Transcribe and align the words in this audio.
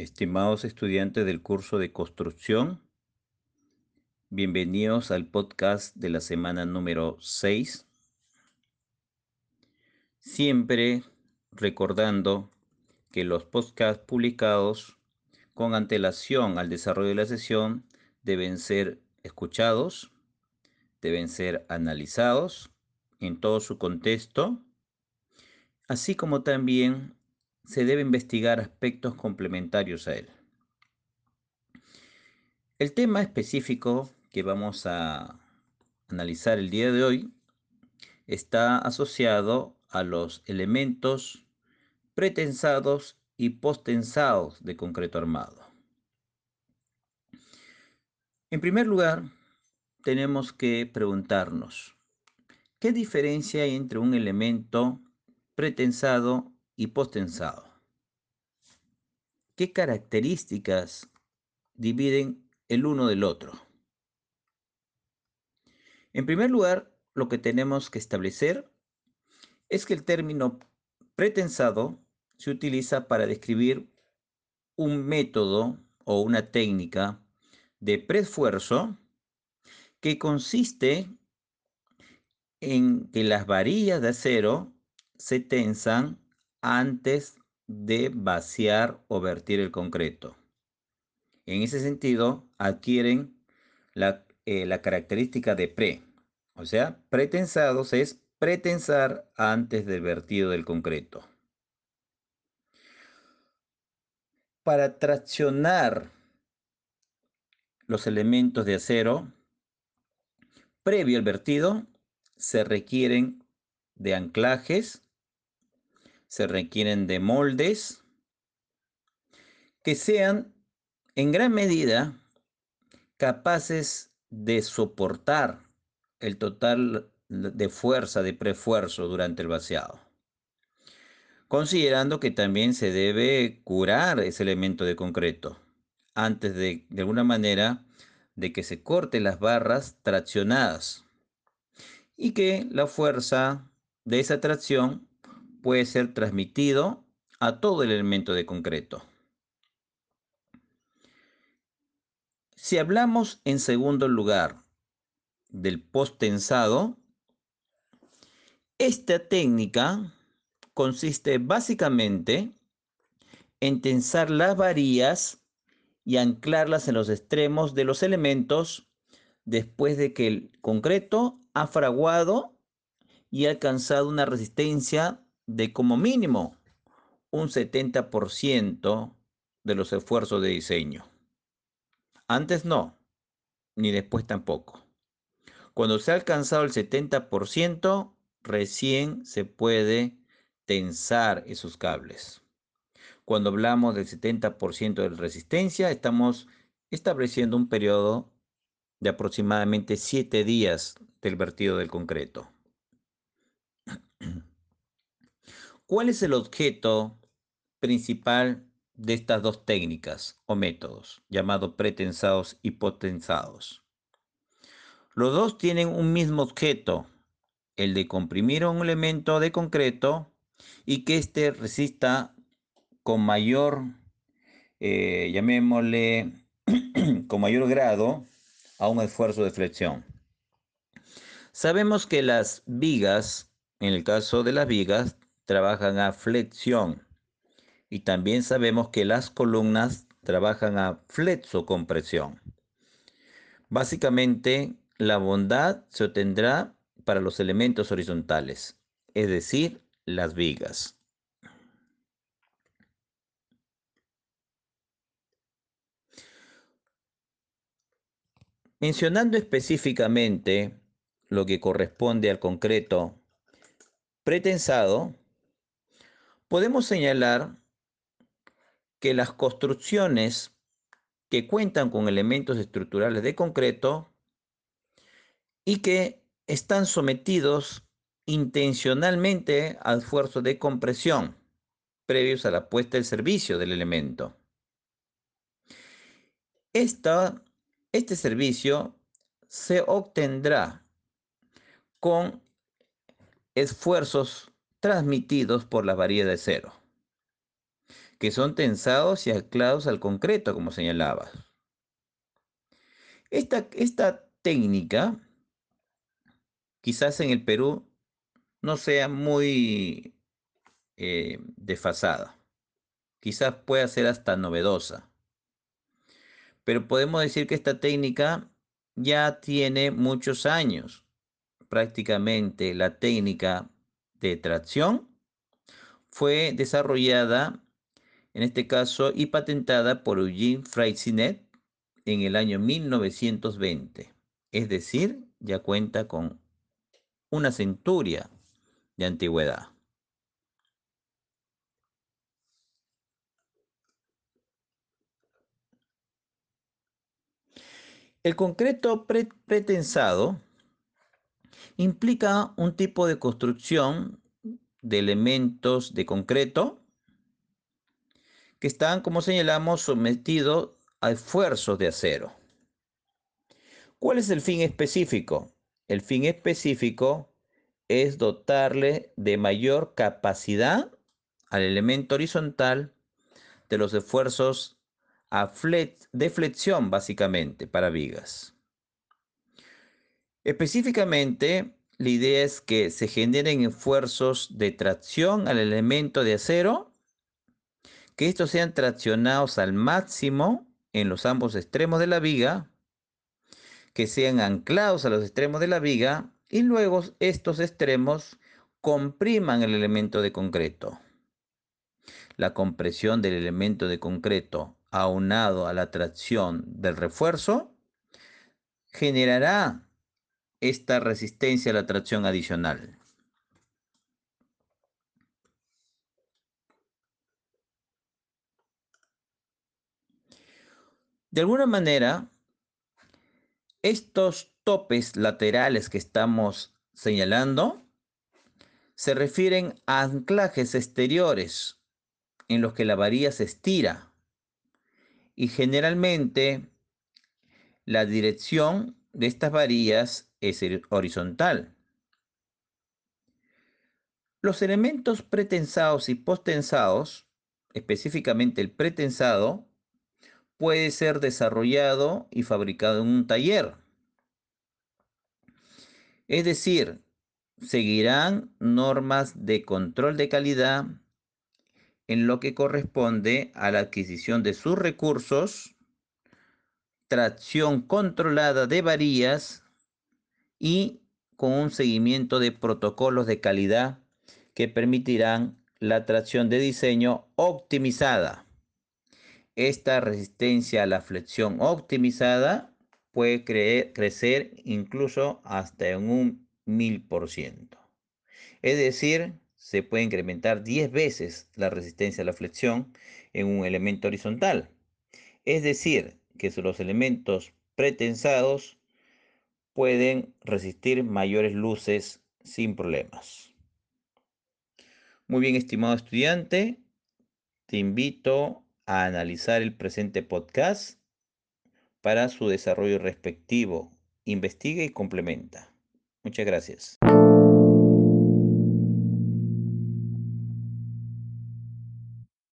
Estimados 0.00 0.64
estudiantes 0.64 1.26
del 1.26 1.42
curso 1.42 1.76
de 1.76 1.92
construcción, 1.92 2.80
bienvenidos 4.30 5.10
al 5.10 5.26
podcast 5.26 5.94
de 5.94 6.08
la 6.08 6.22
semana 6.22 6.64
número 6.64 7.18
6. 7.20 7.86
Siempre 10.18 11.02
recordando 11.52 12.50
que 13.12 13.24
los 13.24 13.44
podcasts 13.44 14.02
publicados 14.06 14.96
con 15.52 15.74
antelación 15.74 16.58
al 16.58 16.70
desarrollo 16.70 17.10
de 17.10 17.16
la 17.16 17.26
sesión 17.26 17.84
deben 18.22 18.56
ser 18.56 19.02
escuchados, 19.22 20.12
deben 21.02 21.28
ser 21.28 21.66
analizados 21.68 22.70
en 23.18 23.38
todo 23.38 23.60
su 23.60 23.76
contexto, 23.76 24.64
así 25.88 26.14
como 26.14 26.42
también 26.42 27.19
se 27.70 27.84
debe 27.84 28.02
investigar 28.02 28.58
aspectos 28.58 29.14
complementarios 29.14 30.08
a 30.08 30.16
él. 30.16 30.28
El 32.80 32.92
tema 32.94 33.22
específico 33.22 34.10
que 34.32 34.42
vamos 34.42 34.86
a 34.86 35.38
analizar 36.08 36.58
el 36.58 36.68
día 36.68 36.90
de 36.90 37.04
hoy 37.04 37.32
está 38.26 38.76
asociado 38.76 39.76
a 39.88 40.02
los 40.02 40.42
elementos 40.46 41.46
pretensados 42.14 43.20
y 43.36 43.50
postensados 43.50 44.64
de 44.64 44.76
concreto 44.76 45.18
armado. 45.18 45.72
En 48.50 48.60
primer 48.60 48.88
lugar, 48.88 49.22
tenemos 50.02 50.52
que 50.52 50.90
preguntarnos, 50.92 51.94
¿qué 52.80 52.90
diferencia 52.90 53.62
hay 53.62 53.76
entre 53.76 54.00
un 54.00 54.12
elemento 54.14 55.00
pretensado 55.54 56.52
y 56.80 56.86
postensado. 56.86 57.62
¿Qué 59.54 59.70
características 59.70 61.10
dividen 61.74 62.48
el 62.68 62.86
uno 62.86 63.06
del 63.06 63.22
otro? 63.22 63.52
En 66.14 66.24
primer 66.24 66.50
lugar, 66.50 66.98
lo 67.12 67.28
que 67.28 67.36
tenemos 67.36 67.90
que 67.90 67.98
establecer 67.98 68.72
es 69.68 69.84
que 69.84 69.92
el 69.92 70.04
término 70.04 70.58
pretensado 71.16 72.02
se 72.38 72.50
utiliza 72.50 73.08
para 73.08 73.26
describir 73.26 73.92
un 74.74 75.04
método 75.04 75.78
o 76.06 76.22
una 76.22 76.50
técnica 76.50 77.22
de 77.78 77.98
preesfuerzo 77.98 78.96
que 80.00 80.18
consiste 80.18 81.10
en 82.62 83.10
que 83.10 83.22
las 83.22 83.46
varillas 83.46 84.00
de 84.00 84.08
acero 84.08 84.72
se 85.18 85.40
tensan 85.40 86.18
antes 86.60 87.38
de 87.66 88.10
vaciar 88.12 89.00
o 89.08 89.20
vertir 89.20 89.60
el 89.60 89.70
concreto. 89.70 90.36
En 91.46 91.62
ese 91.62 91.80
sentido, 91.80 92.48
adquieren 92.58 93.40
la, 93.94 94.26
eh, 94.44 94.66
la 94.66 94.82
característica 94.82 95.54
de 95.54 95.68
pre. 95.68 96.02
O 96.54 96.66
sea, 96.66 96.98
pretensados 97.08 97.92
es 97.92 98.20
pretensar 98.38 99.30
antes 99.36 99.86
del 99.86 100.00
vertido 100.00 100.50
del 100.50 100.64
concreto. 100.64 101.22
Para 104.62 104.98
traccionar 104.98 106.10
los 107.86 108.06
elementos 108.06 108.66
de 108.66 108.74
acero, 108.76 109.32
previo 110.82 111.18
al 111.18 111.24
vertido, 111.24 111.86
se 112.36 112.64
requieren 112.64 113.44
de 113.96 114.14
anclajes 114.14 115.02
se 116.30 116.46
requieren 116.46 117.08
de 117.08 117.18
moldes 117.18 118.04
que 119.82 119.96
sean 119.96 120.54
en 121.16 121.32
gran 121.32 121.52
medida 121.52 122.22
capaces 123.16 124.12
de 124.30 124.62
soportar 124.62 125.64
el 126.20 126.38
total 126.38 127.10
de 127.28 127.68
fuerza 127.68 128.22
de 128.22 128.32
prefuerzo 128.32 129.08
durante 129.08 129.42
el 129.42 129.48
vaciado. 129.48 129.98
Considerando 131.48 132.20
que 132.20 132.30
también 132.30 132.74
se 132.74 132.92
debe 132.92 133.60
curar 133.64 134.20
ese 134.20 134.44
elemento 134.44 134.84
de 134.84 134.94
concreto 134.94 135.58
antes 136.14 136.54
de, 136.54 136.86
de 136.90 137.02
alguna 137.02 137.24
manera, 137.24 137.84
de 138.36 138.52
que 138.52 138.62
se 138.62 138.84
corten 138.84 139.24
las 139.24 139.40
barras 139.40 139.96
traccionadas 140.02 141.06
y 142.16 142.32
que 142.32 142.68
la 142.70 142.86
fuerza 142.86 143.68
de 144.04 144.20
esa 144.20 144.40
tracción 144.40 145.09
puede 145.60 145.86
ser 145.86 146.14
transmitido 146.14 147.04
a 147.38 147.60
todo 147.60 147.82
el 147.82 147.90
elemento 147.90 148.34
de 148.34 148.46
concreto. 148.46 149.02
Si 152.56 152.78
hablamos 152.78 153.40
en 153.44 153.58
segundo 153.58 154.06
lugar 154.08 154.62
del 155.48 155.82
post-tensado, 155.82 156.96
esta 158.78 159.28
técnica 159.28 160.12
consiste 160.74 161.38
básicamente 161.38 162.52
en 163.60 163.80
tensar 163.80 164.30
las 164.30 164.56
varillas 164.56 165.42
y 166.04 166.16
anclarlas 166.16 166.88
en 166.88 166.94
los 166.94 167.08
extremos 167.08 167.74
de 167.74 167.84
los 167.84 168.02
elementos 168.02 168.88
después 169.44 169.96
de 169.96 170.12
que 170.12 170.26
el 170.26 170.52
concreto 170.60 171.40
ha 171.54 171.66
fraguado 171.66 172.58
y 173.30 173.46
ha 173.46 173.50
alcanzado 173.50 174.08
una 174.08 174.26
resistencia 174.26 175.22
de 175.56 175.72
como 175.72 175.96
mínimo 175.96 176.56
un 177.30 177.48
70% 177.48 179.16
de 179.64 179.74
los 179.74 179.92
esfuerzos 179.92 180.40
de 180.42 180.48
diseño. 180.48 181.04
Antes 182.28 182.64
no, 182.64 182.96
ni 183.74 183.90
después 183.90 184.26
tampoco. 184.26 184.84
Cuando 185.74 185.98
se 185.98 186.12
ha 186.12 186.14
alcanzado 186.14 186.62
el 186.62 186.70
70%, 186.70 188.14
recién 188.42 189.26
se 189.26 189.44
puede 189.44 190.16
tensar 190.66 191.42
esos 191.46 191.76
cables. 191.76 192.42
Cuando 193.24 193.50
hablamos 193.50 193.96
del 193.96 194.06
70% 194.06 195.02
de 195.02 195.08
resistencia, 195.08 195.90
estamos 195.90 196.46
estableciendo 196.90 197.56
un 197.56 197.68
periodo 197.68 198.30
de 199.00 199.10
aproximadamente 199.10 199.96
7 199.96 200.44
días 200.44 200.94
del 201.22 201.34
vertido 201.34 201.76
del 201.76 201.90
concreto. 201.90 202.52
¿Cuál 205.90 206.08
es 206.08 206.22
el 206.22 206.34
objeto 206.34 207.18
principal 207.80 208.64
de 208.94 209.14
estas 209.14 209.42
dos 209.42 209.66
técnicas 209.66 210.40
o 210.46 210.54
métodos, 210.54 211.20
llamados 211.28 211.74
pretensados 211.74 212.60
y 212.62 212.70
potensados? 212.70 213.82
Los 215.16 215.32
dos 215.32 215.58
tienen 215.58 215.88
un 215.88 216.12
mismo 216.12 216.44
objeto, 216.44 217.06
el 217.76 217.92
de 217.94 218.06
comprimir 218.06 218.64
un 218.66 218.80
elemento 218.82 219.40
de 219.40 219.50
concreto 219.50 220.32
y 220.86 221.04
que 221.04 221.16
éste 221.16 221.50
resista 221.50 222.36
con 223.02 223.22
mayor, 223.22 223.82
eh, 224.78 225.32
llamémosle, 225.34 226.46
con 227.26 227.40
mayor 227.40 227.68
grado 227.68 228.28
a 228.78 228.86
un 228.86 229.00
esfuerzo 229.00 229.42
de 229.42 229.50
flexión. 229.50 230.04
Sabemos 231.50 232.06
que 232.06 232.22
las 232.22 232.62
vigas, 232.66 233.50
en 233.80 233.92
el 233.92 234.04
caso 234.04 234.44
de 234.44 234.52
las 234.52 234.68
vigas, 234.68 235.16
trabajan 235.50 235.98
a 235.98 236.12
flexión 236.12 237.04
y 237.88 238.02
también 238.02 238.44
sabemos 238.44 238.90
que 238.90 239.04
las 239.04 239.30
columnas 239.30 240.06
trabajan 240.22 240.78
a 240.78 241.02
flexocompresión. 241.08 242.40
Básicamente, 243.68 244.76
la 244.96 245.16
bondad 245.16 245.86
se 245.88 246.04
obtendrá 246.04 246.76
para 247.04 247.20
los 247.20 247.40
elementos 247.40 247.90
horizontales, 247.90 248.78
es 249.12 249.26
decir, 249.26 249.82
las 250.04 250.34
vigas. 250.34 250.96
Mencionando 258.78 259.36
específicamente 259.36 260.78
lo 261.26 261.44
que 261.44 261.58
corresponde 261.58 262.30
al 262.30 262.38
concreto 262.38 263.16
pretensado, 264.22 265.16
Podemos 266.50 266.84
señalar 266.84 267.56
que 268.98 269.14
las 269.14 269.32
construcciones 269.32 270.52
que 271.28 271.46
cuentan 271.46 271.90
con 271.90 272.08
elementos 272.08 272.58
estructurales 272.58 273.22
de 273.22 273.36
concreto 273.36 274.12
y 275.64 275.76
que 275.76 276.24
están 276.48 276.86
sometidos 276.86 277.84
intencionalmente 278.26 279.78
al 279.80 280.00
esfuerzo 280.00 280.42
de 280.42 280.58
compresión 280.58 281.36
previos 282.04 282.44
a 282.44 282.50
la 282.50 282.68
puesta 282.68 282.96
en 282.96 283.04
servicio 283.04 283.56
del 283.56 283.70
elemento. 283.70 284.36
este 286.72 288.16
servicio 288.16 288.96
se 289.46 289.84
obtendrá 289.86 290.84
con 292.00 292.42
esfuerzos 293.54 294.49
transmitidos 294.80 295.64
por 295.64 295.84
la 295.86 295.94
varilla 295.94 296.26
de 296.26 296.38
cero, 296.38 296.72
que 298.18 298.30
son 298.30 298.54
tensados 298.54 299.26
y 299.26 299.30
anclados 299.30 299.86
al 299.86 300.00
concreto, 300.00 300.54
como 300.54 300.72
señalaba. 300.72 301.30
Esta, 303.30 303.68
esta 303.72 304.28
técnica, 304.42 305.16
quizás 306.80 307.20
en 307.20 307.30
el 307.30 307.44
Perú, 307.44 307.86
no 308.62 308.76
sea 308.76 309.08
muy 309.08 310.14
eh, 310.96 311.38
desfasada. 311.56 312.38
Quizás 313.20 313.54
pueda 313.64 313.86
ser 313.88 314.06
hasta 314.06 314.36
novedosa. 314.36 315.10
Pero 316.64 316.88
podemos 316.88 317.22
decir 317.22 317.46
que 317.46 317.54
esta 317.54 317.80
técnica 317.80 318.50
ya 318.96 319.40
tiene 319.40 319.90
muchos 319.90 320.46
años. 320.46 321.04
Prácticamente 321.68 322.74
la 322.74 322.98
técnica 322.98 323.70
de 324.20 324.36
tracción 324.36 325.08
fue 326.10 326.52
desarrollada, 326.54 327.62
en 328.34 328.42
este 328.42 328.66
caso, 328.66 329.12
y 329.14 329.26
patentada 329.26 330.04
por 330.04 330.18
Eugene 330.18 330.64
Freycinet 330.64 331.44
en 332.04 332.22
el 332.22 332.36
año 332.36 332.58
1920. 332.58 334.12
Es 334.52 334.68
decir, 334.68 335.26
ya 335.38 335.60
cuenta 335.60 336.08
con 336.08 336.40
una 337.30 337.52
centuria 337.52 338.30
de 338.96 339.06
antigüedad. 339.06 339.68
El 348.22 348.36
concreto 348.36 349.06
pretensado 349.06 350.42
implica 351.76 352.52
un 352.56 352.76
tipo 352.76 353.06
de 353.06 353.18
construcción 353.18 354.20
de 354.82 354.98
elementos 354.98 355.94
de 355.94 356.06
concreto 356.06 356.80
que 358.58 358.66
están, 358.66 359.00
como 359.00 359.22
señalamos, 359.22 359.82
sometidos 359.82 360.70
a 361.00 361.10
esfuerzos 361.10 361.78
de 361.78 361.88
acero. 361.88 362.32
¿Cuál 363.98 364.18
es 364.18 364.30
el 364.30 364.40
fin 364.40 364.60
específico? 364.60 365.52
El 365.88 366.00
fin 366.00 366.24
específico 366.24 367.34
es 367.88 368.18
dotarle 368.18 369.12
de 369.16 369.36
mayor 369.36 369.94
capacidad 369.94 370.90
al 371.50 371.62
elemento 371.62 372.14
horizontal 372.14 372.94
de 373.68 373.78
los 373.78 373.92
esfuerzos 373.94 374.78
de 376.12 376.30
flexión 376.30 376.90
básicamente 376.90 377.66
para 377.66 377.90
vigas. 377.90 378.54
Específicamente, 380.44 381.74
la 381.98 382.08
idea 382.08 382.44
es 382.44 382.60
que 382.60 382.90
se 382.90 383.08
generen 383.08 383.62
esfuerzos 383.62 384.56
de 384.56 384.70
tracción 384.70 385.48
al 385.48 385.58
elemento 385.58 386.24
de 386.24 386.34
acero, 386.34 386.92
que 388.16 388.28
estos 388.28 388.50
sean 388.50 388.74
traccionados 388.74 389.58
al 389.58 389.72
máximo 389.72 390.66
en 390.92 391.08
los 391.08 391.26
ambos 391.26 391.54
extremos 391.54 392.00
de 392.00 392.06
la 392.06 392.20
viga, 392.20 392.70
que 393.92 394.06
sean 394.06 394.40
anclados 394.40 395.04
a 395.04 395.10
los 395.10 395.22
extremos 395.22 395.60
de 395.60 395.66
la 395.66 395.78
viga 395.78 396.32
y 396.48 396.62
luego 396.62 397.02
estos 397.18 397.60
extremos 397.60 398.38
compriman 398.80 399.62
el 399.62 399.74
elemento 399.74 400.22
de 400.22 400.32
concreto. 400.32 400.98
La 402.36 402.54
compresión 402.54 403.20
del 403.20 403.34
elemento 403.34 403.88
de 403.88 403.98
concreto 403.98 404.78
aunado 404.90 405.66
a 405.66 405.72
la 405.72 405.90
tracción 405.90 406.64
del 406.66 406.96
refuerzo, 406.96 407.72
generará 408.92 409.89
esta 410.60 411.00
resistencia 411.00 411.70
a 411.70 411.74
la 411.74 411.86
tracción 411.86 412.26
adicional. 412.26 412.98
De 421.30 421.42
alguna 421.42 421.66
manera, 421.66 422.30
estos 423.82 424.52
topes 424.64 425.16
laterales 425.16 425.88
que 425.88 425.98
estamos 425.98 426.74
señalando 426.92 427.86
se 428.94 429.14
refieren 429.14 429.80
a 429.86 430.02
anclajes 430.02 430.74
exteriores 430.74 431.80
en 432.48 432.60
los 432.60 432.74
que 432.74 432.84
la 432.84 432.96
varilla 432.96 433.32
se 433.32 433.44
estira 433.44 434.12
y 435.36 435.48
generalmente 435.48 436.68
la 437.86 438.04
dirección 438.04 438.98
de 439.12 439.26
estas 439.26 439.52
varillas 439.52 440.29
es 440.40 440.62
horizontal. 440.88 441.74
Los 444.42 444.62
elementos 444.62 445.22
pretensados 445.22 446.08
y 446.08 446.14
postensados, 446.14 447.26
específicamente 447.74 448.60
el 448.60 448.70
pretensado, 448.70 449.68
puede 450.56 450.90
ser 450.90 451.20
desarrollado 451.20 452.26
y 452.30 452.42
fabricado 452.42 453.02
en 453.02 453.08
un 453.08 453.26
taller. 453.26 453.76
Es 456.26 456.44
decir, 456.44 457.02
seguirán 457.60 458.54
normas 458.60 459.46
de 459.46 459.62
control 459.62 460.16
de 460.16 460.28
calidad 460.28 460.86
en 462.06 462.26
lo 462.26 462.40
que 462.40 462.54
corresponde 462.54 463.52
a 463.54 463.70
la 463.70 463.80
adquisición 463.80 464.42
de 464.42 464.54
sus 464.54 464.78
recursos, 464.78 465.76
tracción 467.08 467.82
controlada 467.82 468.66
de 468.66 468.82
varillas 468.82 469.64
y 470.60 471.00
con 471.36 471.52
un 471.52 471.70
seguimiento 471.72 472.38
de 472.38 472.52
protocolos 472.52 473.26
de 473.26 473.40
calidad 473.40 473.98
que 474.54 474.68
permitirán 474.68 475.58
la 475.80 476.06
tracción 476.06 476.50
de 476.50 476.60
diseño 476.60 477.26
optimizada. 477.34 478.46
Esta 479.56 480.00
resistencia 480.00 480.82
a 480.82 480.86
la 480.86 481.00
flexión 481.00 481.56
optimizada 481.60 482.76
puede 483.10 483.42
crecer 483.92 484.52
incluso 484.64 485.40
hasta 485.44 485.88
en 485.88 486.10
un 486.10 486.48
mil 486.66 487.02
por 487.02 487.28
ciento. 487.30 487.78
Es 488.62 488.76
decir, 488.76 489.34
se 489.56 489.82
puede 489.82 490.04
incrementar 490.04 490.62
10 490.62 490.92
veces 490.92 491.48
la 491.54 491.70
resistencia 491.70 492.22
a 492.22 492.24
la 492.26 492.32
flexión 492.32 492.92
en 493.32 493.46
un 493.46 493.64
elemento 493.64 494.08
horizontal. 494.08 494.70
Es 495.44 495.62
decir, 495.62 496.20
que 496.38 496.50
los 496.62 496.80
elementos 496.80 497.54
pretensados 497.74 498.79
pueden 499.72 500.34
resistir 500.42 501.04
mayores 501.04 501.54
luces 501.54 502.20
sin 502.42 502.76
problemas. 502.76 503.54
Muy 505.26 505.40
bien, 505.40 505.54
estimado 505.56 505.94
estudiante, 505.94 506.80
te 507.66 507.76
invito 507.76 508.64
a 508.86 509.04
analizar 509.04 509.62
el 509.62 509.76
presente 509.76 510.22
podcast 510.22 510.98
para 512.00 512.28
su 512.28 512.48
desarrollo 512.48 512.98
respectivo. 512.98 513.92
Investiga 514.24 514.82
y 514.82 514.88
complementa. 514.88 515.72
Muchas 516.24 516.46
gracias. 516.46 516.98